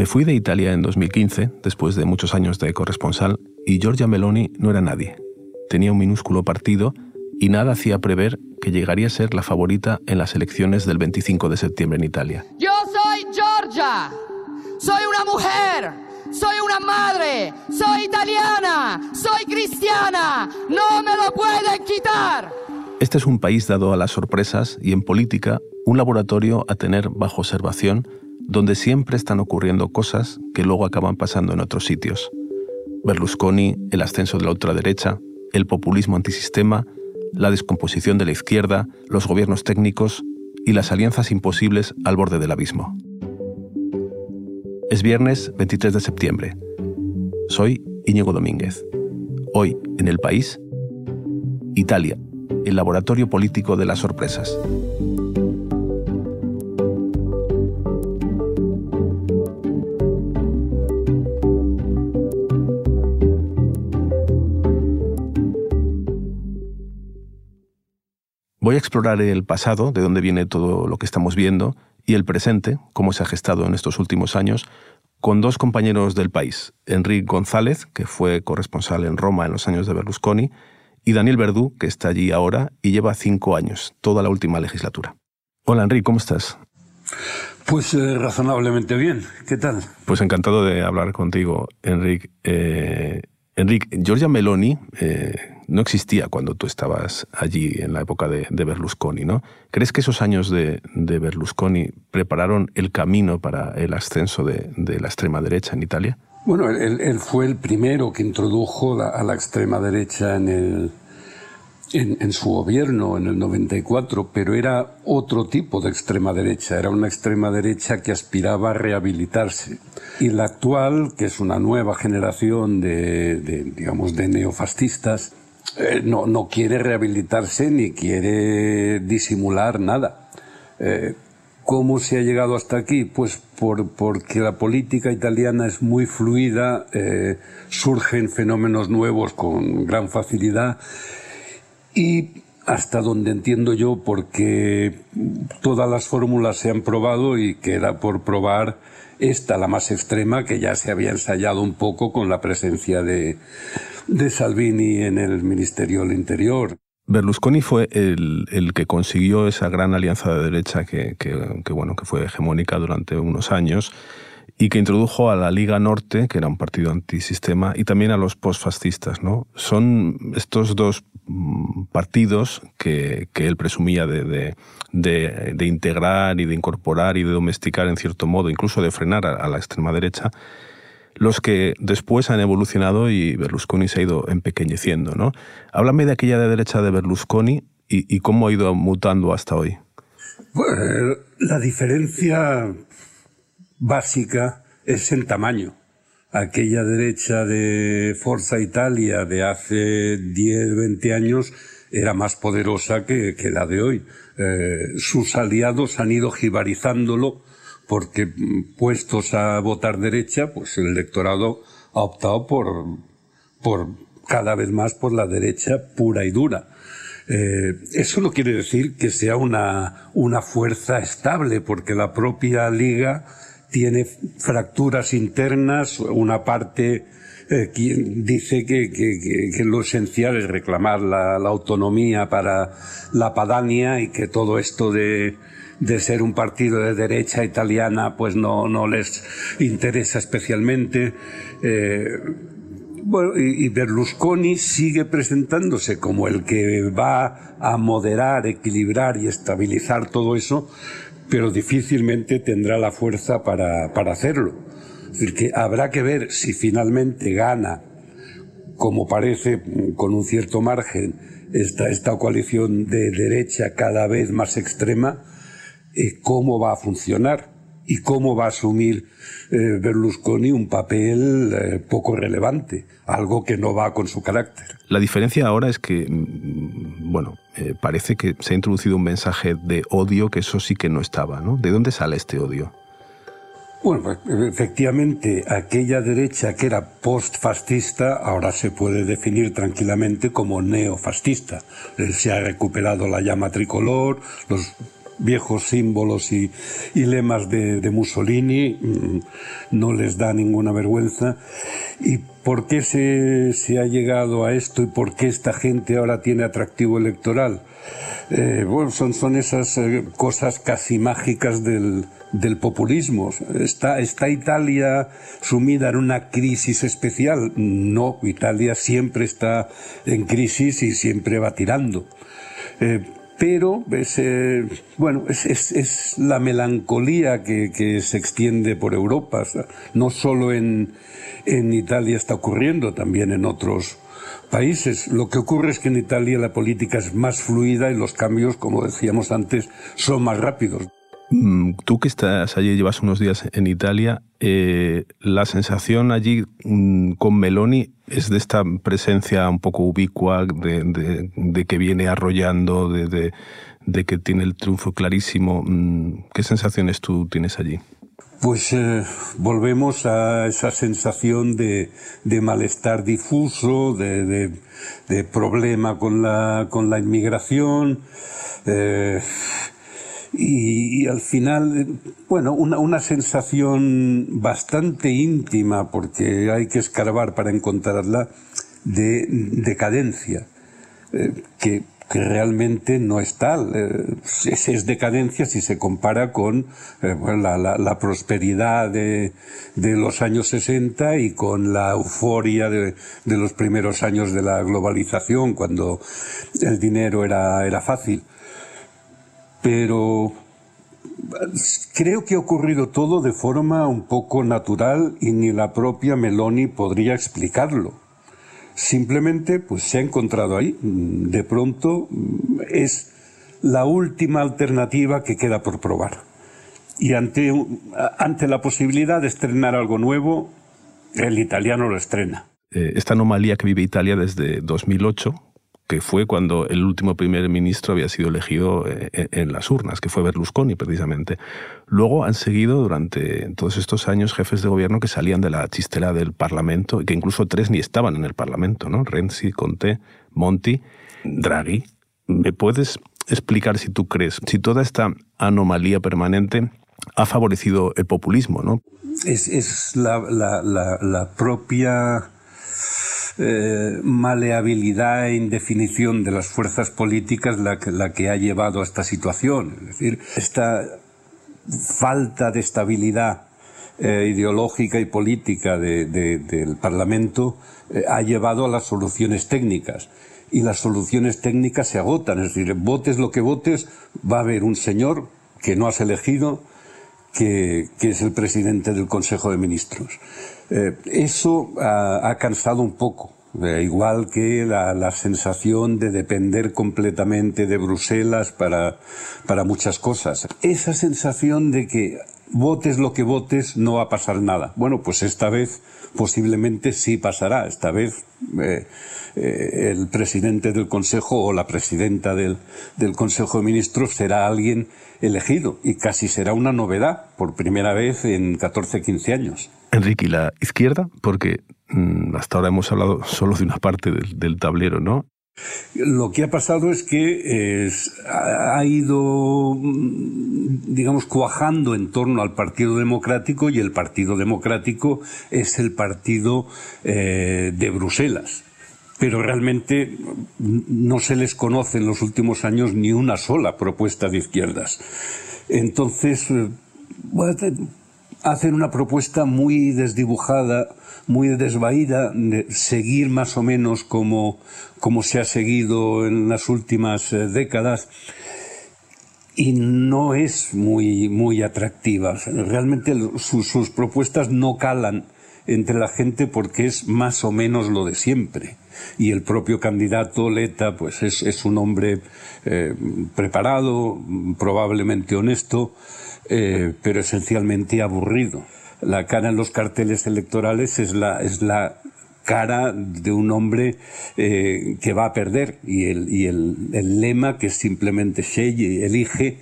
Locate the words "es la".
325.72-326.38, 412.70-413.84, 449.26-450.20, 570.98-571.40, 571.40-572.02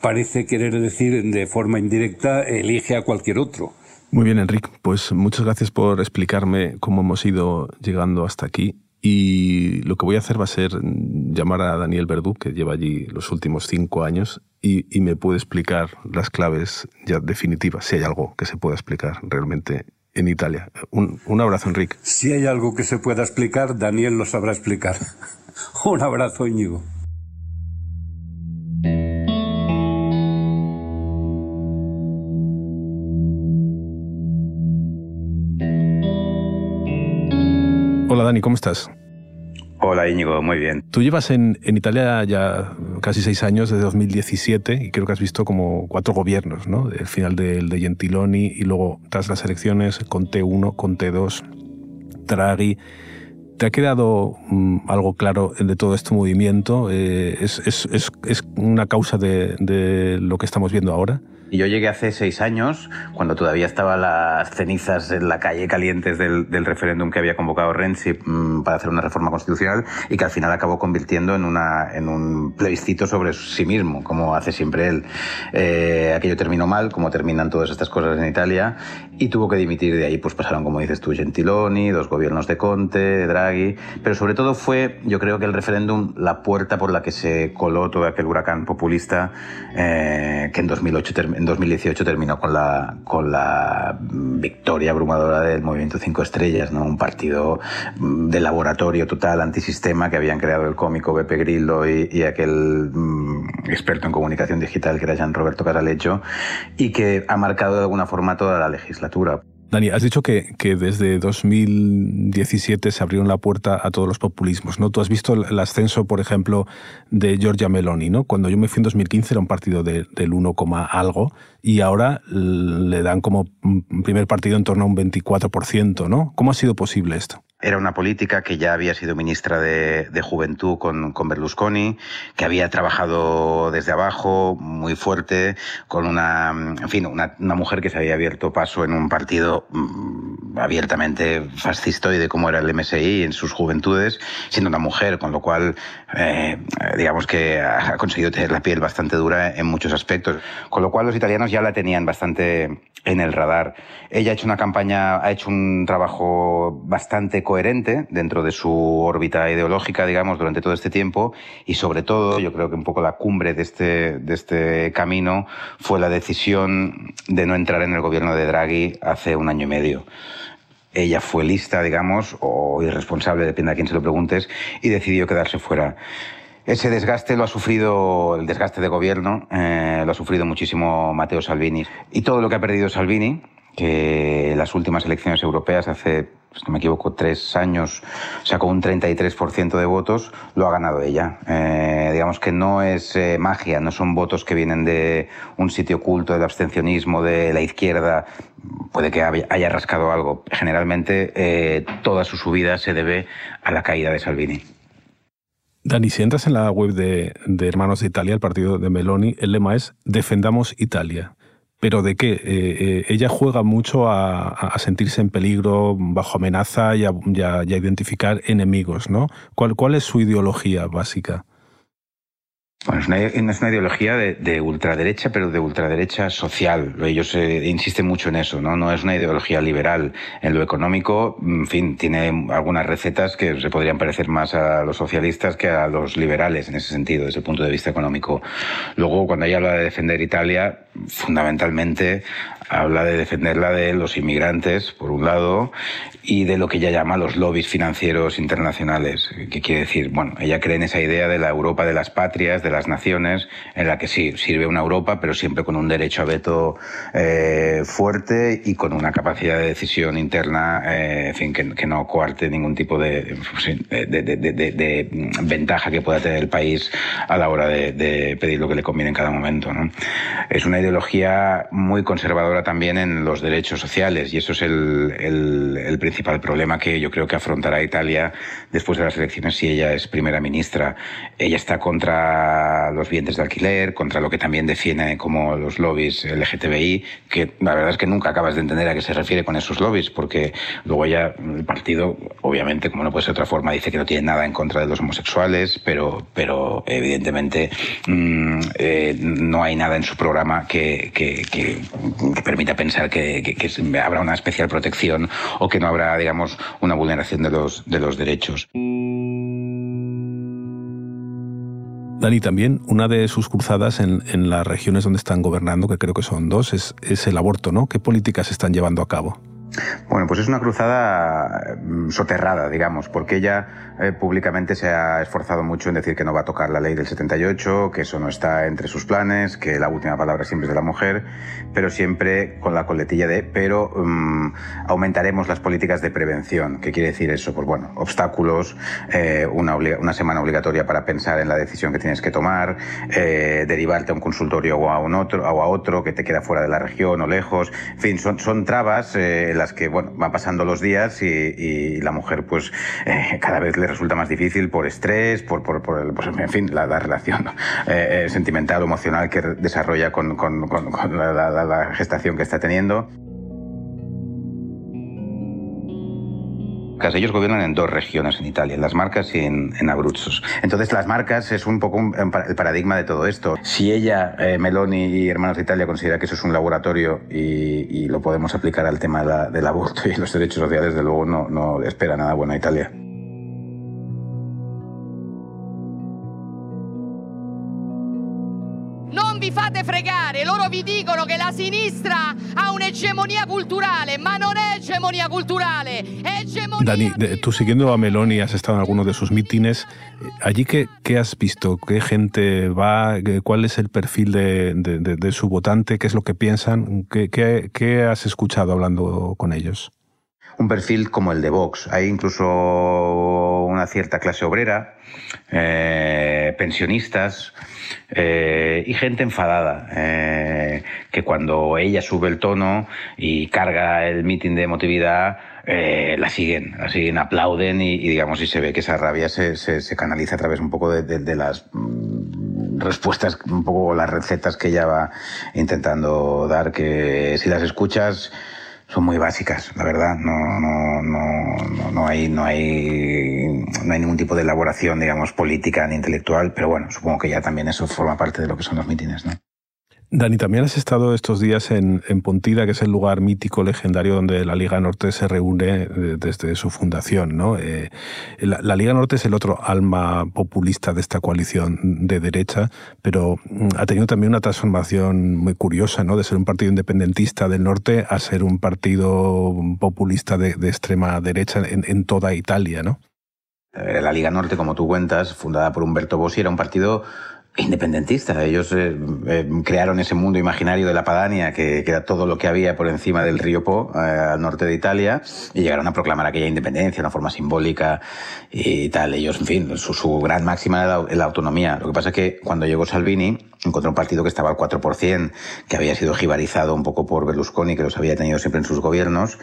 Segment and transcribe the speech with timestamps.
[0.00, 3.72] parece querer decir de forma indirecta elige a cualquier otro.
[4.10, 4.70] Muy bien, Enrique.
[4.80, 10.16] Pues muchas gracias por explicarme cómo hemos ido llegando hasta aquí Y lo que voy
[10.16, 14.04] a hacer va a ser llamar a Daniel Verdú, que lleva allí los últimos cinco
[14.04, 18.74] años, y, me puede explicar las claves ya definitivas, si hay algo que se pueda
[18.74, 20.70] explicar realmente en Italia.
[20.90, 21.96] Un, un abrazo, Enrique.
[22.02, 24.96] Si hay algo que se pueda explicar, Daniel lo sabrá explicar.
[25.84, 26.82] un abrazo, Íñigo.
[38.18, 38.90] Hola Dani, ¿cómo estás?
[39.80, 40.82] Hola Íñigo, muy bien.
[40.90, 45.44] Tú llevas en, Italia ya casi seis años, desde 2017, y creo que has visto
[45.44, 46.90] como cuatro gobiernos, ¿no?
[46.90, 51.44] El final del de Gentiloni y luego tras las elecciones con T1, con T2,
[52.26, 52.76] Draghi.
[53.56, 56.90] ¿Te ha quedado mm, algo claro de todo este movimiento?
[56.90, 61.20] Eh, ¿es, es, es, una causa de, de lo que estamos viendo ahora?
[61.50, 66.50] Yo llegué hace seis años, cuando todavía estaban las cenizas en la calle calientes del,
[66.50, 70.30] del referéndum que había convocado Renzi mm, para hacer una reforma constitucional y que al
[70.30, 75.04] final acabó convirtiendo en, una, en un plebiscito sobre sí mismo, como hace siempre él.
[75.54, 78.76] Eh, aquello terminó mal, como terminan todas estas cosas en Italia,
[79.18, 80.18] y tuvo que dimitir de ahí.
[80.18, 85.00] Pues pasaron, como dices tú, Gentiloni, dos gobiernos de Conte, Draghi, pero sobre todo fue,
[85.04, 88.66] yo creo que el referéndum, la puerta por la que se coló todo aquel huracán
[88.66, 89.32] populista
[89.74, 95.62] eh, que en 2008 terminó en 2018 terminó con la, con la victoria abrumadora del
[95.62, 96.82] Movimiento Cinco Estrellas, ¿no?
[96.82, 97.60] un partido
[97.96, 103.70] mm, de laboratorio total antisistema que habían creado el cómico Beppe Grillo y, aquel mm,
[103.70, 106.22] experto en comunicación digital que era Jean Roberto Casalecho
[106.76, 109.40] y que ha marcado de alguna forma toda la legislatura.
[109.70, 114.80] Dani, has dicho que, que, desde 2017 se abrieron la puerta a todos los populismos,
[114.80, 114.88] ¿no?
[114.90, 116.66] Tú has visto el ascenso, por ejemplo,
[117.10, 118.24] de Giorgia Meloni, ¿no?
[118.24, 120.54] Cuando yo me fui en 2015 era un partido del 1,
[120.90, 123.44] algo y ahora le dan como
[124.04, 126.32] primer partido en torno a un 24%, ¿no?
[126.34, 127.42] ¿Cómo ha sido posible esto?
[127.60, 131.98] Era una política que ya había sido ministra de, Juventud con, con, Berlusconi,
[132.36, 135.56] que había trabajado desde abajo, muy fuerte,
[135.88, 139.66] con una, en fin, una, una mujer que se había abierto paso en un partido
[139.70, 145.40] mm, abiertamente fascistoide como era el MSI en sus juventudes, siendo una mujer, con lo
[145.40, 145.74] cual,
[146.14, 146.58] eh,
[146.96, 150.36] digamos que ha conseguido tener la piel bastante dura en muchos aspectos.
[150.70, 153.74] Con lo cual los italianos ya la tenían bastante en el radar.
[154.10, 159.50] Ella ha hecho una campaña, ha hecho un trabajo bastante coherente dentro de su órbita
[159.50, 161.32] ideológica, digamos, durante todo este tiempo
[161.64, 165.46] y sobre todo, yo creo que un poco la cumbre de este, de este camino
[165.80, 169.66] fue la decisión de no entrar en el gobierno de Draghi hace un año y
[169.66, 170.04] medio
[170.92, 174.48] ella fue lista, digamos, o irresponsable, depende a quién se lo preguntes,
[174.82, 175.96] y decidió quedarse fuera.
[176.66, 181.40] Ese desgaste lo ha sufrido, el desgaste de gobierno, eh, lo ha sufrido muchísimo Matteo
[181.40, 181.86] Salvini.
[182.10, 183.42] Y todo lo que ha perdido Salvini,
[183.78, 188.02] que las últimas elecciones europeas hace, si no me equivoco, tres años
[188.42, 191.38] sacó un 33% de votos, lo ha ganado ella.
[191.46, 195.98] Eh, digamos que no es eh, magia, no son votos que vienen de un sitio
[195.98, 198.26] oculto del abstencionismo de la izquierda.
[198.90, 200.42] Puede que haya rascado algo.
[200.50, 203.28] Generalmente toda su subida se debe
[203.62, 204.64] a la caída de Salvini.
[205.84, 207.32] Dani, si entras en la web de,
[207.66, 211.36] Hermanos de Italia, el partido de Meloni, el lema es Defendamos Italia.
[211.80, 212.32] ¿Pero de qué?
[212.32, 217.12] Eh, eh, ella juega mucho a, sentirse en peligro, bajo amenaza y a,
[217.64, 219.28] identificar enemigos, ¿no?
[219.54, 221.44] ¿Cuál, ¿Cuál es su ideología básica?
[222.86, 223.08] Bueno, es
[223.60, 226.94] una, ideología de, ultraderecha, pero de ultraderecha social.
[227.04, 228.76] Ellos eh, insisten mucho en eso, ¿no?
[228.76, 230.12] No es una ideología liberal.
[230.42, 234.96] En lo económico, en fin, tiene algunas recetas que se podrían parecer más a los
[234.96, 238.42] socialistas que a los liberales en ese sentido, desde el punto de vista económico.
[238.94, 242.22] Luego, cuando ella habla de defender Italia, fundamentalmente
[242.68, 245.72] habla de defenderla de los inmigrantes, por un lado,
[246.22, 249.30] y de lo que ella llama los lobbies financieros internacionales.
[249.50, 250.10] ¿Qué quiere decir?
[250.10, 253.48] Bueno, ella cree en esa idea de la Europa de las patrias, de las naciones,
[253.74, 256.76] en la que sí, sirve una Europa, pero siempre con un derecho a veto
[257.14, 262.50] eh, fuerte y con una capacidad de decisión interna, eh, en fin, que, no coarte
[262.50, 263.36] ningún tipo de,
[263.88, 265.08] de,
[265.42, 266.90] ventaja que pueda tener el país
[267.26, 269.72] a la hora de, pedir lo que le conviene en cada momento.
[269.72, 269.90] ¿no?
[270.50, 275.98] Es una ideología muy conservadora también en los derechos sociales y eso es el, el,
[275.98, 278.32] principal problema que yo creo que afrontará Italia
[278.70, 280.94] después de las elecciones si ella es primera ministra.
[281.38, 282.57] Ella está contra
[282.92, 287.74] los bienes de alquiler, contra lo que también defiende como los lobbies LGTBI, que la
[287.74, 290.52] verdad es que nunca acabas de entender a qué se refiere con esos lobbies, porque
[290.84, 294.06] luego ella, el partido, obviamente, como no puede ser de otra forma, dice que no
[294.06, 297.70] tiene nada en contra de los homosexuales, pero, pero evidentemente
[298.06, 301.12] mm, eh, no hay nada en su programa que
[302.44, 307.42] permita pensar que, que, habrá una especial protección o que no habrá, digamos, una vulneración
[307.42, 308.68] de los, de los derechos.
[312.20, 316.22] Dani, también una de sus cruzadas en, las regiones donde están gobernando, que creo que
[316.22, 317.86] son dos, es, es el aborto, ¿no?
[317.86, 319.38] ¿Qué políticas están llevando a cabo?
[320.08, 325.62] Bueno, pues es una cruzada mm, soterrada, digamos, porque ella eh, públicamente se ha esforzado
[325.62, 328.28] mucho en decir que no va a tocar la ley del 78, que eso no
[328.28, 331.24] está entre sus planes, que la última palabra siempre es de la mujer,
[331.74, 334.52] pero siempre con la coletilla de, pero um,
[334.86, 336.80] aumentaremos las políticas de prevención.
[336.80, 337.54] ¿Qué quiere decir eso?
[337.54, 338.76] Pues bueno, obstáculos,
[339.12, 342.76] eh, una, una, semana obligatoria para pensar en la decisión que tienes que tomar,
[343.10, 346.40] eh, derivarte a un consultorio o a, un otro, o a otro que te queda
[346.40, 347.72] fuera de la región o lejos.
[347.92, 349.16] En fin, son, son trabas
[349.58, 352.72] las que bueno, van pasando los días y, la mujer pues
[353.04, 356.48] eh, cada vez le resulta más difícil por estrés, por, por, por el, pues, en
[356.48, 357.48] fin, la, relación
[357.86, 363.08] eh, eh, sentimental emocional que desarrolla con, con, con, la gestación que está teniendo.
[367.14, 370.30] Ellos gobiernan en dos regiones en Italia, en las Marcas y en, Abruzzo.
[370.62, 373.56] Entonces, las Marcas es un poco el paradigma de todo esto.
[373.62, 378.06] Si ella, eh, Meloni y Hermanos de Italia considera que eso es un laboratorio y,
[378.08, 382.16] lo podemos aplicar al tema del aborto y los derechos sociales, desde luego no, espera
[382.16, 382.90] nada bueno a Italia.
[389.50, 392.67] fate fregare, loro vi dicono che la sinistra ha
[392.98, 396.38] un'egemonía culturale, ma non è hegemonía culturale, è.
[396.82, 399.86] Dani, tú siguiendo a Meloni, has estado en algunos de sus mítines,
[400.42, 405.32] allí qué, qué has visto, qué gente va, cuál es el perfil de, de, de,
[405.32, 409.90] su votante, qué es lo que piensan, ¿Qué, qué, qué has escuchado hablando con ellos
[410.58, 411.88] un perfil como el de Vox.
[411.92, 414.96] Hay incluso una cierta clase obrera,
[415.52, 417.54] eh, pensionistas,
[418.10, 422.86] eh, y gente enfadada, eh, que cuando ella sube el tono
[423.18, 428.46] y carga el mitin de emotividad, eh, la siguen, la siguen, aplauden y, digamos, y
[428.46, 431.66] se ve que esa rabia se, se, canaliza a través un poco de, de, las
[431.72, 435.10] mm, respuestas, un poco las recetas que ella va
[435.52, 438.32] intentando dar, que si las escuchas
[438.88, 440.16] son muy básicas, la verdad.
[440.16, 445.86] No, no, no, no, hay, no, hay, no hay ningún tipo de elaboración, digamos, política
[445.86, 448.76] ni intelectual, pero bueno, supongo que ya también eso forma parte de lo que son
[448.76, 449.32] los mítines, ¿no?
[450.10, 454.42] Dani, también has estado estos días en, Pontida, que es el lugar mítico, legendario, donde
[454.46, 457.36] la Liga Norte se reúne eh, desde su fundación.
[457.36, 457.58] ¿no?
[457.58, 457.90] Eh,
[458.40, 462.70] la, Liga Norte es el otro alma populista de esta coalición de derecha,
[463.02, 466.16] pero mm, ha tenido también una transformación muy curiosa, ¿no?
[466.16, 471.60] de ser un partido independentista del norte a ser un partido populista de, extrema derecha
[471.68, 472.82] en, en, toda Italia.
[472.82, 472.98] ¿no?
[473.74, 477.04] La Liga Norte, como tú cuentas, fundada por Humberto Bossi, era un partido
[477.58, 478.44] independentista.
[478.44, 482.46] Ellos eh, eh, crearon ese mundo imaginario de la Padania, que, era todo lo que
[482.46, 485.22] había por encima del río Po, eh, al norte de Italia,
[485.54, 488.00] y llegaron a proclamar aquella independencia de una forma simbólica
[488.50, 489.14] y tal.
[489.14, 491.78] Ellos, en fin, su, gran máxima era la, la, autonomía.
[491.80, 495.32] Lo que pasa es que cuando llegó Salvini, encontró un partido que estaba al 4%,
[495.68, 498.80] que había sido jibarizado un poco por Berlusconi, que los había tenido siempre en sus
[498.80, 499.38] gobiernos.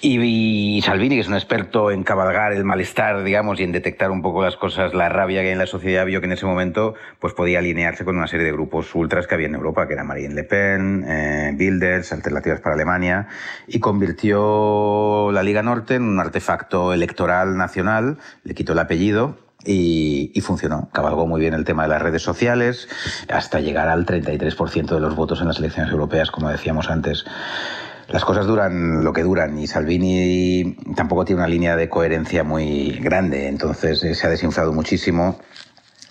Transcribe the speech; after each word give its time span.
Y, 0.00 0.80
Salvini, 0.84 1.16
que 1.16 1.20
es 1.22 1.28
un 1.28 1.34
experto 1.34 1.90
en 1.90 2.02
cabalgar 2.02 2.52
el 2.52 2.64
malestar, 2.64 3.24
digamos, 3.24 3.58
y 3.60 3.64
en 3.64 3.72
detectar 3.72 4.10
un 4.10 4.22
poco 4.22 4.42
las 4.42 4.56
cosas, 4.56 4.94
la 4.94 5.08
rabia 5.08 5.40
que 5.40 5.48
hay 5.48 5.52
en 5.52 5.58
la 5.58 5.66
sociedad, 5.66 6.04
vio 6.06 6.20
que 6.20 6.26
en 6.26 6.32
ese 6.32 6.46
momento 6.46 6.94
pues 7.18 7.32
podía 7.32 7.58
alinearse 7.58 8.04
con 8.04 8.16
una 8.16 8.26
serie 8.26 8.46
de 8.46 8.52
grupos 8.52 8.94
ultras 8.94 9.26
que 9.26 9.34
había 9.34 9.46
en 9.46 9.54
Europa, 9.54 9.86
que 9.86 9.94
eran 9.94 10.06
Marine 10.06 10.34
Le 10.34 10.44
Pen, 10.44 11.04
eh, 11.06 11.52
Bilders, 11.54 12.12
Alternativas 12.12 12.60
para 12.60 12.74
Alemania, 12.74 13.28
y 13.66 13.80
convirtió 13.80 15.30
la 15.32 15.42
Liga 15.42 15.62
Norte 15.62 15.94
en 15.94 16.02
un 16.02 16.20
artefacto 16.20 16.92
electoral 16.92 17.56
nacional, 17.56 18.18
le 18.44 18.54
quitó 18.54 18.72
el 18.72 18.78
apellido 18.78 19.45
y, 19.64 20.40
funcionó. 20.40 20.88
Cabalgó 20.92 21.26
muy 21.26 21.40
bien 21.40 21.54
el 21.54 21.64
tema 21.64 21.84
de 21.84 21.88
las 21.88 22.02
redes 22.02 22.22
sociales 22.22 22.88
hasta 23.28 23.60
llegar 23.60 23.88
al 23.88 24.06
33% 24.06 24.86
de 24.86 25.00
los 25.00 25.16
votos 25.16 25.40
en 25.40 25.48
las 25.48 25.58
elecciones 25.58 25.92
europeas, 25.92 26.30
como 26.30 26.48
decíamos 26.48 26.88
antes. 26.88 27.24
Las 28.08 28.24
cosas 28.24 28.46
duran 28.46 29.02
lo 29.02 29.12
que 29.12 29.24
duran 29.24 29.58
y 29.58 29.66
Salvini 29.66 30.76
tampoco 30.94 31.24
tiene 31.24 31.40
una 31.40 31.48
línea 31.48 31.74
de 31.74 31.88
coherencia 31.88 32.44
muy 32.44 32.90
grande, 33.02 33.48
entonces 33.48 34.02
eh, 34.04 34.14
se 34.14 34.26
ha 34.28 34.30
desinflado 34.30 34.72
muchísimo 34.72 35.40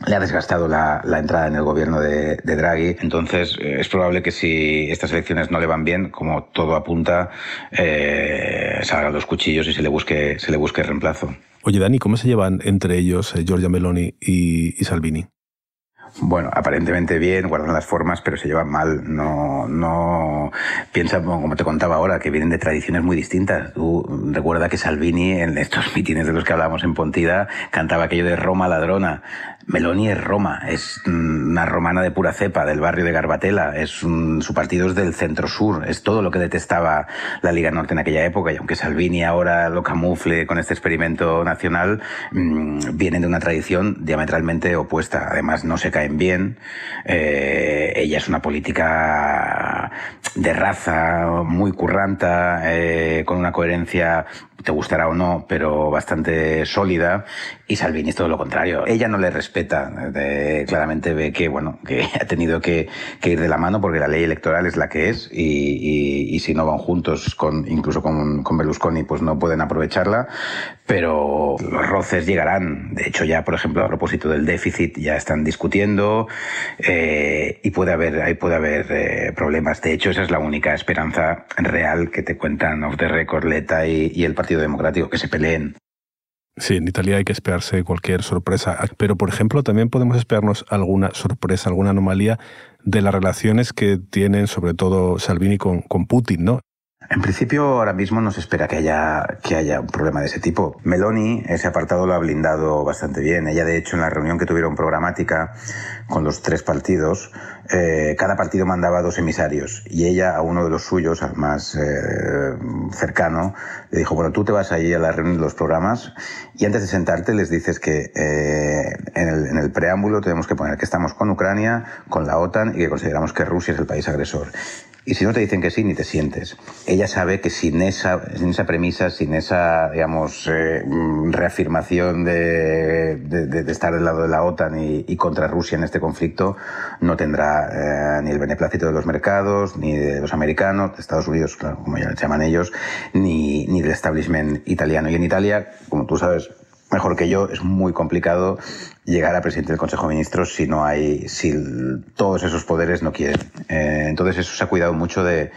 le 0.07 0.15
ha 0.15 0.19
desgastado 0.19 0.67
la, 0.67 1.01
entrada 1.17 1.47
en 1.47 1.55
el 1.55 1.63
gobierno 1.63 1.99
de, 1.99 2.37
Draghi. 2.37 2.97
Entonces, 2.99 3.57
eh, 3.59 3.77
es 3.79 3.89
probable 3.89 4.21
que 4.21 4.31
si 4.31 4.89
estas 4.91 5.11
elecciones 5.11 5.51
no 5.51 5.59
le 5.59 5.67
van 5.67 5.83
bien, 5.83 6.09
como 6.09 6.43
todo 6.45 6.75
apunta, 6.75 7.29
eh, 7.71 8.79
salgan 8.83 9.13
los 9.13 9.25
cuchillos 9.25 9.67
y 9.67 9.73
se 9.73 9.81
le 9.81 9.89
busque, 9.89 10.37
se 10.39 10.51
le 10.51 10.57
busque 10.57 10.83
reemplazo. 10.83 11.33
Oye, 11.67 11.79
Dani, 11.79 11.97
¿cómo 11.97 12.15
se 12.15 12.27
llevan 12.27 12.59
entre 12.63 12.95
ellos 12.95 13.35
eh, 13.35 13.43
Giorgia 13.43 13.69
Meloni 13.69 14.15
y, 14.21 14.73
Salvini? 14.83 15.25
Bueno, 16.21 16.51
aparentemente 16.53 17.17
bien, 17.17 17.49
guardan 17.49 17.73
las 17.73 17.87
formas, 17.87 18.21
pero 18.21 18.37
se 18.37 18.47
llevan 18.47 18.69
mal. 18.69 19.01
No, 19.03 19.67
no 19.67 20.51
piensa, 20.93 21.23
como 21.23 21.55
te 21.55 21.63
contaba 21.63 21.95
ahora, 21.95 22.19
que 22.19 22.29
vienen 22.29 22.51
de 22.51 22.59
tradiciones 22.59 23.01
muy 23.01 23.15
distintas. 23.17 23.73
Tú 23.73 24.05
recuerda 24.31 24.69
que 24.69 24.77
Salvini, 24.77 25.41
en 25.41 25.57
estos 25.57 25.85
mítines 25.95 26.27
de 26.27 26.33
los 26.33 26.43
que 26.43 26.53
hablábamos 26.53 26.83
en 26.83 26.93
Pontida, 26.93 27.47
cantaba 27.71 28.03
aquello 28.03 28.25
de 28.25 28.35
Roma 28.35 28.67
ladrona. 28.67 29.23
Meloni 29.67 30.09
es 30.09 30.23
Roma, 30.23 30.61
es 30.67 31.01
una 31.07 31.65
romana 31.65 32.03
de 32.03 32.11
pura 32.11 32.33
cepa 32.33 32.65
del 32.65 32.79
barrio 32.79 33.03
de 33.03 33.11
Garbatella, 33.11 33.75
es 33.75 33.89
su 33.89 34.53
partido 34.53 34.87
es 34.87 34.95
del 34.95 35.15
centro 35.15 35.47
sur, 35.47 35.89
es 35.89 36.03
todo 36.03 36.21
lo 36.21 36.29
que 36.29 36.37
detestaba 36.37 37.07
la 37.41 37.51
Liga 37.51 37.71
Norte 37.71 37.93
en 37.93 37.99
aquella 37.99 38.23
época 38.25 38.53
y 38.53 38.57
aunque 38.57 38.75
Salvini 38.75 39.23
ahora 39.23 39.69
lo 39.69 39.81
camufle 39.81 40.45
con 40.45 40.59
este 40.59 40.75
experimento 40.75 41.43
nacional, 41.43 42.01
mm, 42.31 42.95
vienen 42.95 43.21
de 43.21 43.27
una 43.27 43.39
tradición 43.39 44.05
diametralmente 44.05 44.75
opuesta. 44.75 45.29
Además 45.31 45.65
no 45.65 45.77
se 45.77 45.89
caen 45.89 46.17
bien, 46.17 46.57
eh, 47.03 47.93
ella 47.95 48.19
es 48.19 48.27
una 48.27 48.43
política 48.43 49.91
de 50.35 50.53
raza 50.53 51.43
muy 51.43 51.71
curranta, 51.71 52.61
eh, 52.65 53.23
con 53.25 53.37
una 53.37 53.51
coherencia 53.51 54.27
te 54.65 54.71
gustará 54.71 55.07
o 55.07 55.13
no, 55.13 55.45
pero 55.47 55.89
bastante 55.91 56.65
sólida, 56.65 57.25
y 57.67 57.75
Salvini 57.77 58.09
es 58.09 58.15
todo 58.15 58.27
lo 58.27 58.37
contrario. 58.37 58.85
Ella 58.85 59.07
no 59.07 59.17
le 59.17 59.29
respeta, 59.29 59.91
claramente 60.67 61.13
ve 61.13 61.31
que, 61.31 61.47
bueno, 61.47 61.79
que 61.85 62.03
ha 62.21 62.25
tenido 62.25 62.59
que, 62.59 62.89
ir 63.23 63.39
de 63.39 63.47
la 63.47 63.57
mano 63.57 63.81
porque 63.81 63.99
la 63.99 64.07
ley 64.07 64.23
electoral 64.23 64.65
es 64.65 64.77
la 64.77 64.89
que 64.89 65.09
es, 65.09 65.29
y, 65.31 66.39
si 66.39 66.53
no 66.53 66.65
van 66.65 66.77
juntos, 66.77 67.33
con, 67.33 67.67
incluso 67.67 68.03
con, 68.03 68.43
con 68.43 68.57
Berlusconi, 68.57 69.03
pues 69.03 69.21
no 69.21 69.39
pueden 69.39 69.61
aprovecharla, 69.61 70.27
pero 70.85 71.55
los 71.59 71.87
roces 71.87 72.25
llegarán. 72.25 72.93
De 72.93 73.07
hecho, 73.07 73.23
ya, 73.23 73.43
por 73.43 73.55
ejemplo, 73.55 73.83
a 73.83 73.87
propósito 73.87 74.29
del 74.29 74.45
déficit, 74.45 74.97
ya 74.97 75.15
están 75.15 75.43
discutiendo, 75.43 76.27
eh, 76.77 77.59
y 77.63 77.71
puede 77.71 77.93
haber, 77.93 78.21
ahí 78.21 78.35
puede 78.35 78.55
haber 78.55 78.85
eh, 78.91 79.33
problemas. 79.35 79.81
De 79.81 79.93
hecho, 79.93 80.11
esa 80.11 80.23
es 80.23 80.31
la 80.31 80.39
única 80.39 80.73
esperanza 80.73 81.45
real 81.57 82.11
que 82.11 82.21
te 82.21 82.37
cuentan 82.37 82.83
off 82.83 82.97
the 82.97 83.07
record 83.07 83.45
Leta 83.45 83.87
y, 83.87 84.25
el 84.25 84.33
Partido 84.33 84.54
Democrático, 84.61 85.09
que 85.09 85.17
se 85.17 85.27
peleen. 85.27 85.75
Sí, 86.57 86.77
en 86.77 86.87
Italia 86.87 87.17
hay 87.17 87.25
que 87.25 87.33
esperarse 87.33 87.83
cualquier 87.83 88.23
sorpresa. 88.23 88.77
Pero, 88.97 89.17
por 89.17 89.27
ejemplo, 89.27 89.61
también 89.61 89.89
podemos 89.89 90.17
esperarnos 90.17 90.65
alguna 90.69 91.11
sorpresa, 91.13 91.69
alguna 91.69 91.89
anomalía 91.89 92.39
de 92.83 93.01
las 93.01 93.13
relaciones 93.13 93.73
que 93.73 93.97
tienen, 93.97 94.47
sobre 94.47 94.73
todo 94.73 95.19
Salvini 95.19 95.57
con, 95.57 95.83
Putin, 96.07 96.45
¿no? 96.45 96.61
En 97.07 97.21
principio, 97.21 97.63
ahora 97.65 97.93
mismo 97.93 98.19
no 98.19 98.31
se 98.31 98.39
espera 98.39 98.67
que 98.67 98.77
haya, 98.77 99.37
que 99.43 99.55
haya 99.55 99.79
un 99.79 99.87
problema 99.87 100.21
de 100.21 100.25
ese 100.25 100.39
tipo. 100.39 100.79
Meloni, 100.83 101.43
ese 101.47 101.67
apartado 101.67 102.07
lo 102.07 102.13
ha 102.13 102.17
blindado 102.17 102.83
bastante 102.83 103.21
bien. 103.21 103.47
Ella, 103.47 103.63
de 103.63 103.77
hecho, 103.77 103.95
en 103.95 104.01
la 104.01 104.09
reunión 104.09 104.39
que 104.39 104.45
tuvieron 104.45 104.75
programática 104.75 105.53
con 106.09 106.23
los 106.23 106.41
tres 106.41 106.63
partidos, 106.63 107.31
eh, 107.69 108.15
cada 108.17 108.35
partido 108.35 108.65
mandaba 108.65 109.01
dos 109.01 109.17
emisarios 109.17 109.83
y 109.85 110.07
ella 110.07 110.35
a 110.35 110.41
uno 110.41 110.63
de 110.63 110.69
los 110.69 110.83
suyos, 110.83 111.21
al 111.21 111.35
más 111.35 111.75
eh, 111.75 112.57
cercano, 112.91 113.53
le 113.91 113.99
dijo, 113.99 114.15
bueno, 114.15 114.31
tú 114.31 114.43
te 114.43 114.51
vas 114.51 114.71
ahí 114.71 114.93
a 114.93 114.99
la 114.99 115.11
reunión 115.11 115.37
de 115.37 115.43
los 115.43 115.53
programas 115.53 116.13
y 116.55 116.65
antes 116.65 116.81
de 116.81 116.87
sentarte 116.87 117.33
les 117.33 117.49
dices 117.49 117.79
que 117.79 118.11
eh, 118.15 118.97
en, 119.15 119.27
el, 119.27 119.47
en 119.47 119.57
el 119.57 119.71
preámbulo 119.71 120.21
tenemos 120.21 120.47
que 120.47 120.55
poner 120.55 120.77
que 120.77 120.85
estamos 120.85 121.13
con 121.13 121.29
Ucrania, 121.29 121.85
con 122.09 122.25
la 122.25 122.37
OTAN 122.37 122.75
y 122.75 122.79
que 122.79 122.89
consideramos 122.89 123.33
que 123.33 123.45
Rusia 123.45 123.73
es 123.73 123.79
el 123.79 123.85
país 123.85 124.07
agresor. 124.07 124.47
Y 125.07 125.13
si 125.13 125.23
no 125.23 125.33
te 125.33 125.39
dicen 125.39 125.61
que 125.61 125.69
sí, 125.69 125.83
ni 125.83 125.93
te 125.93 126.03
sientes. 126.03 126.57
Ella 126.87 127.07
sabe 127.07 127.39
que 127.39 127.51
sin 127.51 127.81
esa, 127.83 128.35
sin 128.35 128.49
esa 128.49 128.65
premisa, 128.65 129.11
sin 129.11 129.35
esa, 129.35 129.91
digamos, 129.91 130.47
eh, 130.51 130.83
reafirmación 131.29 132.23
de, 132.23 133.15
de, 133.17 133.71
estar 133.71 133.93
del 133.93 134.03
lado 134.03 134.23
de 134.23 134.29
la 134.29 134.41
OTAN 134.41 134.79
y, 134.79 135.15
contra 135.15 135.47
Rusia 135.47 135.77
en 135.77 135.83
este 135.83 135.99
conflicto, 135.99 136.57
no 137.01 137.15
tendrá 137.15 137.69
eh, 138.19 138.21
ni 138.23 138.31
el 138.31 138.39
beneplácito 138.39 138.87
de 138.87 138.93
los 138.93 139.05
mercados, 139.05 139.77
ni 139.77 139.95
de 139.95 140.21
los 140.21 140.33
americanos, 140.33 140.95
de 140.95 141.01
Estados 141.01 141.27
Unidos, 141.27 141.55
como 141.55 141.99
ya 141.99 142.11
llaman 142.15 142.41
ellos, 142.41 142.73
ni, 143.13 143.67
ni 143.67 143.83
del 143.83 143.91
establishment 143.91 144.67
italiano. 144.67 145.07
Y 145.09 145.15
en 145.15 145.23
Italia, 145.23 145.71
como 145.87 146.07
tú 146.07 146.17
sabes, 146.17 146.49
mejor 146.95 147.17
que 147.17 147.27
yo, 147.27 147.49
es 147.51 147.61
muy 147.61 147.91
complicado 147.91 148.57
llegar 149.03 149.35
a 149.35 149.41
presidente 149.41 149.73
del 149.73 149.77
Consejo 149.77 150.03
de 150.07 150.15
Ministros 150.15 150.53
si 150.53 150.65
no 150.65 150.85
hay, 150.85 151.27
si 151.27 151.53
todos 152.15 152.41
esos 152.43 152.63
poderes 152.63 153.03
no 153.03 153.11
quieren. 153.11 153.39
Eh, 153.67 154.05
entonces 154.07 154.37
eso 154.37 154.55
se 154.55 154.63
ha 154.63 154.67
cuidado 154.67 154.93
mucho 154.93 155.23
de, 155.23 155.51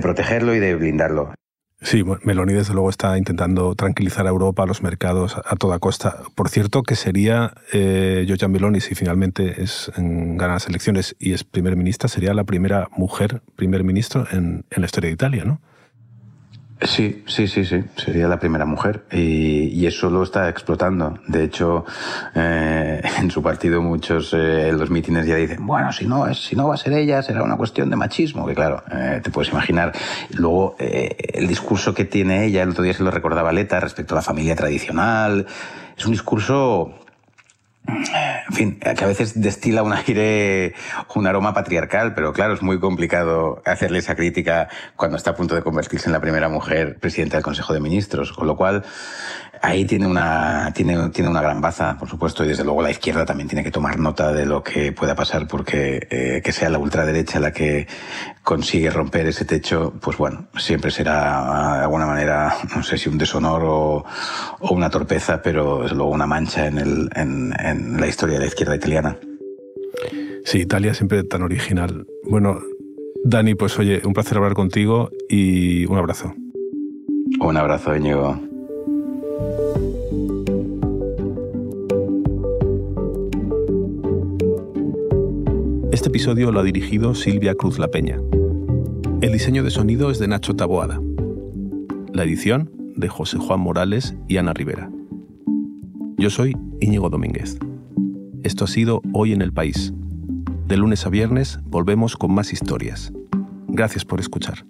protegerlo 0.00 0.54
y 0.54 0.60
de 0.60 0.74
blindarlo. 0.74 1.34
Sí, 1.82 2.04
Meloni 2.22 2.54
desde 2.54 2.74
luego 2.74 2.90
está 2.90 3.18
intentando 3.18 3.74
tranquilizar 3.74 4.26
a 4.26 4.30
Europa, 4.30 4.62
a 4.62 4.66
los 4.66 4.82
mercados, 4.82 5.36
a 5.44 5.56
toda 5.56 5.78
costa. 5.78 6.22
Por 6.36 6.48
cierto, 6.48 6.82
que 6.84 6.94
sería 6.94 7.52
eh, 7.72 8.24
Giorgia 8.26 8.48
Meloni, 8.48 8.80
si 8.80 8.94
finalmente 8.94 9.62
es, 9.62 9.90
gana 9.96 10.54
las 10.54 10.68
elecciones 10.68 11.16
y 11.18 11.32
es 11.34 11.44
primer 11.44 11.76
ministra, 11.76 12.08
sería 12.08 12.34
la 12.34 12.44
primera 12.44 12.88
mujer 12.96 13.42
primer 13.56 13.84
ministro 13.84 14.26
en, 14.30 14.64
en 14.70 14.80
la 14.80 14.86
historia 14.86 15.08
de 15.08 15.14
Italia, 15.14 15.44
¿no? 15.44 15.60
Sí, 16.84 17.22
sí, 17.26 17.46
sí, 17.46 17.64
sí. 17.64 17.82
Sería 17.96 18.26
la 18.26 18.38
primera 18.38 18.64
mujer 18.64 19.04
y, 19.10 19.86
eso 19.86 20.10
lo 20.10 20.22
está 20.22 20.48
explotando. 20.48 21.18
De 21.26 21.44
hecho, 21.44 21.84
eh, 22.34 23.02
en 23.18 23.30
su 23.30 23.42
partido 23.42 23.82
muchos 23.82 24.32
eh, 24.32 24.68
en 24.68 24.78
los 24.78 24.90
mítines 24.90 25.26
ya 25.26 25.36
dicen, 25.36 25.66
bueno, 25.66 25.92
si 25.92 26.06
no 26.06 26.26
es, 26.26 26.38
si 26.38 26.56
no 26.56 26.68
va 26.68 26.74
a 26.74 26.76
ser 26.76 26.92
ella, 26.94 27.22
será 27.22 27.42
una 27.42 27.56
cuestión 27.56 27.90
de 27.90 27.96
machismo. 27.96 28.46
Que 28.46 28.54
claro, 28.54 28.82
eh, 28.90 29.20
te 29.22 29.30
puedes 29.30 29.52
imaginar. 29.52 29.92
Luego 30.30 30.76
el 30.78 31.46
discurso 31.46 31.94
que 31.94 32.04
tiene 32.04 32.46
ella, 32.46 32.62
el 32.62 32.70
otro 32.70 32.84
día 32.84 32.94
se 32.94 33.02
lo 33.02 33.10
recordaba 33.10 33.52
Leta 33.52 33.80
respecto 33.80 34.14
a 34.14 34.16
la 34.16 34.22
familia 34.22 34.56
tradicional. 34.56 35.46
Es 35.96 36.06
un 36.06 36.12
discurso 36.12 37.01
en 37.86 38.54
fin, 38.54 38.78
que 38.78 39.04
a 39.04 39.06
veces 39.06 39.40
destila 39.40 39.82
un 39.82 39.92
aire, 39.92 40.74
un 41.14 41.26
aroma 41.26 41.52
patriarcal, 41.52 42.14
pero 42.14 42.32
claro, 42.32 42.54
es 42.54 42.62
muy 42.62 42.78
complicado 42.78 43.60
hacerle 43.64 43.98
esa 43.98 44.14
crítica 44.14 44.68
cuando 44.96 45.16
está 45.16 45.30
a 45.30 45.34
punto 45.34 45.54
de 45.54 45.62
convertirse 45.62 46.08
en 46.08 46.12
la 46.12 46.20
primera 46.20 46.48
mujer 46.48 46.98
presidenta 47.00 47.36
del 47.36 47.44
Consejo 47.44 47.74
de 47.74 47.80
Ministros, 47.80 48.32
con 48.32 48.46
lo 48.46 48.56
cual 48.56 48.84
ahí 49.62 49.84
tiene 49.84 50.06
una, 50.06 50.72
tiene, 50.74 51.08
tiene 51.10 51.30
una 51.30 51.40
gran 51.40 51.60
baza, 51.60 51.96
por 51.96 52.08
supuesto, 52.08 52.44
y 52.44 52.48
desde 52.48 52.64
luego 52.64 52.82
la 52.82 52.90
izquierda 52.90 53.24
también 53.24 53.48
tiene 53.48 53.62
que 53.62 53.70
tomar 53.70 53.98
nota 53.98 54.32
de 54.32 54.44
lo 54.44 54.62
que 54.62 54.92
pueda 54.92 55.14
pasar, 55.14 55.46
porque 55.46 56.06
eh, 56.10 56.42
que 56.44 56.52
sea 56.52 56.68
la 56.68 56.78
ultraderecha 56.78 57.38
la 57.38 57.52
que 57.52 57.86
consigue 58.42 58.90
romper 58.90 59.26
ese 59.28 59.44
techo, 59.44 59.94
pues 60.00 60.18
bueno, 60.18 60.48
siempre 60.58 60.90
será 60.90 61.76
de 61.78 61.84
alguna 61.84 62.06
manera, 62.06 62.54
no 62.74 62.82
sé 62.82 62.98
si 62.98 63.08
un 63.08 63.18
deshonor 63.18 63.62
o, 63.64 64.04
o 64.58 64.74
una 64.74 64.90
torpeza, 64.90 65.40
pero 65.40 65.82
desde 65.82 65.94
luego 65.94 66.10
una 66.10 66.26
mancha 66.26 66.66
en, 66.66 66.78
el, 66.78 67.10
en, 67.14 67.54
en 67.58 68.00
la 68.00 68.08
historia 68.08 68.34
de 68.34 68.40
la 68.40 68.46
izquierda 68.46 68.74
italiana. 68.74 69.16
Sí, 70.44 70.58
Italia 70.58 70.92
siempre 70.92 71.22
tan 71.22 71.42
original. 71.42 72.04
Bueno, 72.28 72.58
Dani, 73.24 73.54
pues 73.54 73.78
oye, 73.78 74.02
un 74.04 74.12
placer 74.12 74.38
hablar 74.38 74.54
contigo 74.54 75.10
y 75.28 75.86
un 75.86 75.98
abrazo. 75.98 76.34
Un 77.40 77.56
abrazo, 77.56 77.94
Íñigo. 77.94 78.51
Este 85.92 86.08
episodio 86.08 86.50
lo 86.52 86.60
ha 86.60 86.62
dirigido 86.62 87.14
Silvia 87.14 87.54
Cruz 87.54 87.78
La 87.78 87.86
Peña. 87.86 88.18
El 89.20 89.30
diseño 89.30 89.62
de 89.62 89.70
sonido 89.70 90.10
es 90.10 90.18
de 90.18 90.26
Nacho 90.26 90.56
Taboada. 90.56 90.98
La 92.14 92.24
edición 92.24 92.70
de 92.96 93.08
José 93.08 93.36
Juan 93.36 93.60
Morales 93.60 94.16
y 94.26 94.38
Ana 94.38 94.54
Rivera. 94.54 94.90
Yo 96.16 96.30
soy 96.30 96.56
Íñigo 96.80 97.10
Domínguez. 97.10 97.58
Esto 98.42 98.64
ha 98.64 98.68
sido 98.68 99.02
Hoy 99.12 99.34
en 99.34 99.42
el 99.42 99.52
País. 99.52 99.92
De 100.66 100.78
lunes 100.78 101.04
a 101.04 101.10
viernes 101.10 101.60
volvemos 101.66 102.16
con 102.16 102.32
más 102.32 102.54
historias. 102.54 103.12
Gracias 103.68 104.06
por 104.06 104.18
escuchar. 104.18 104.64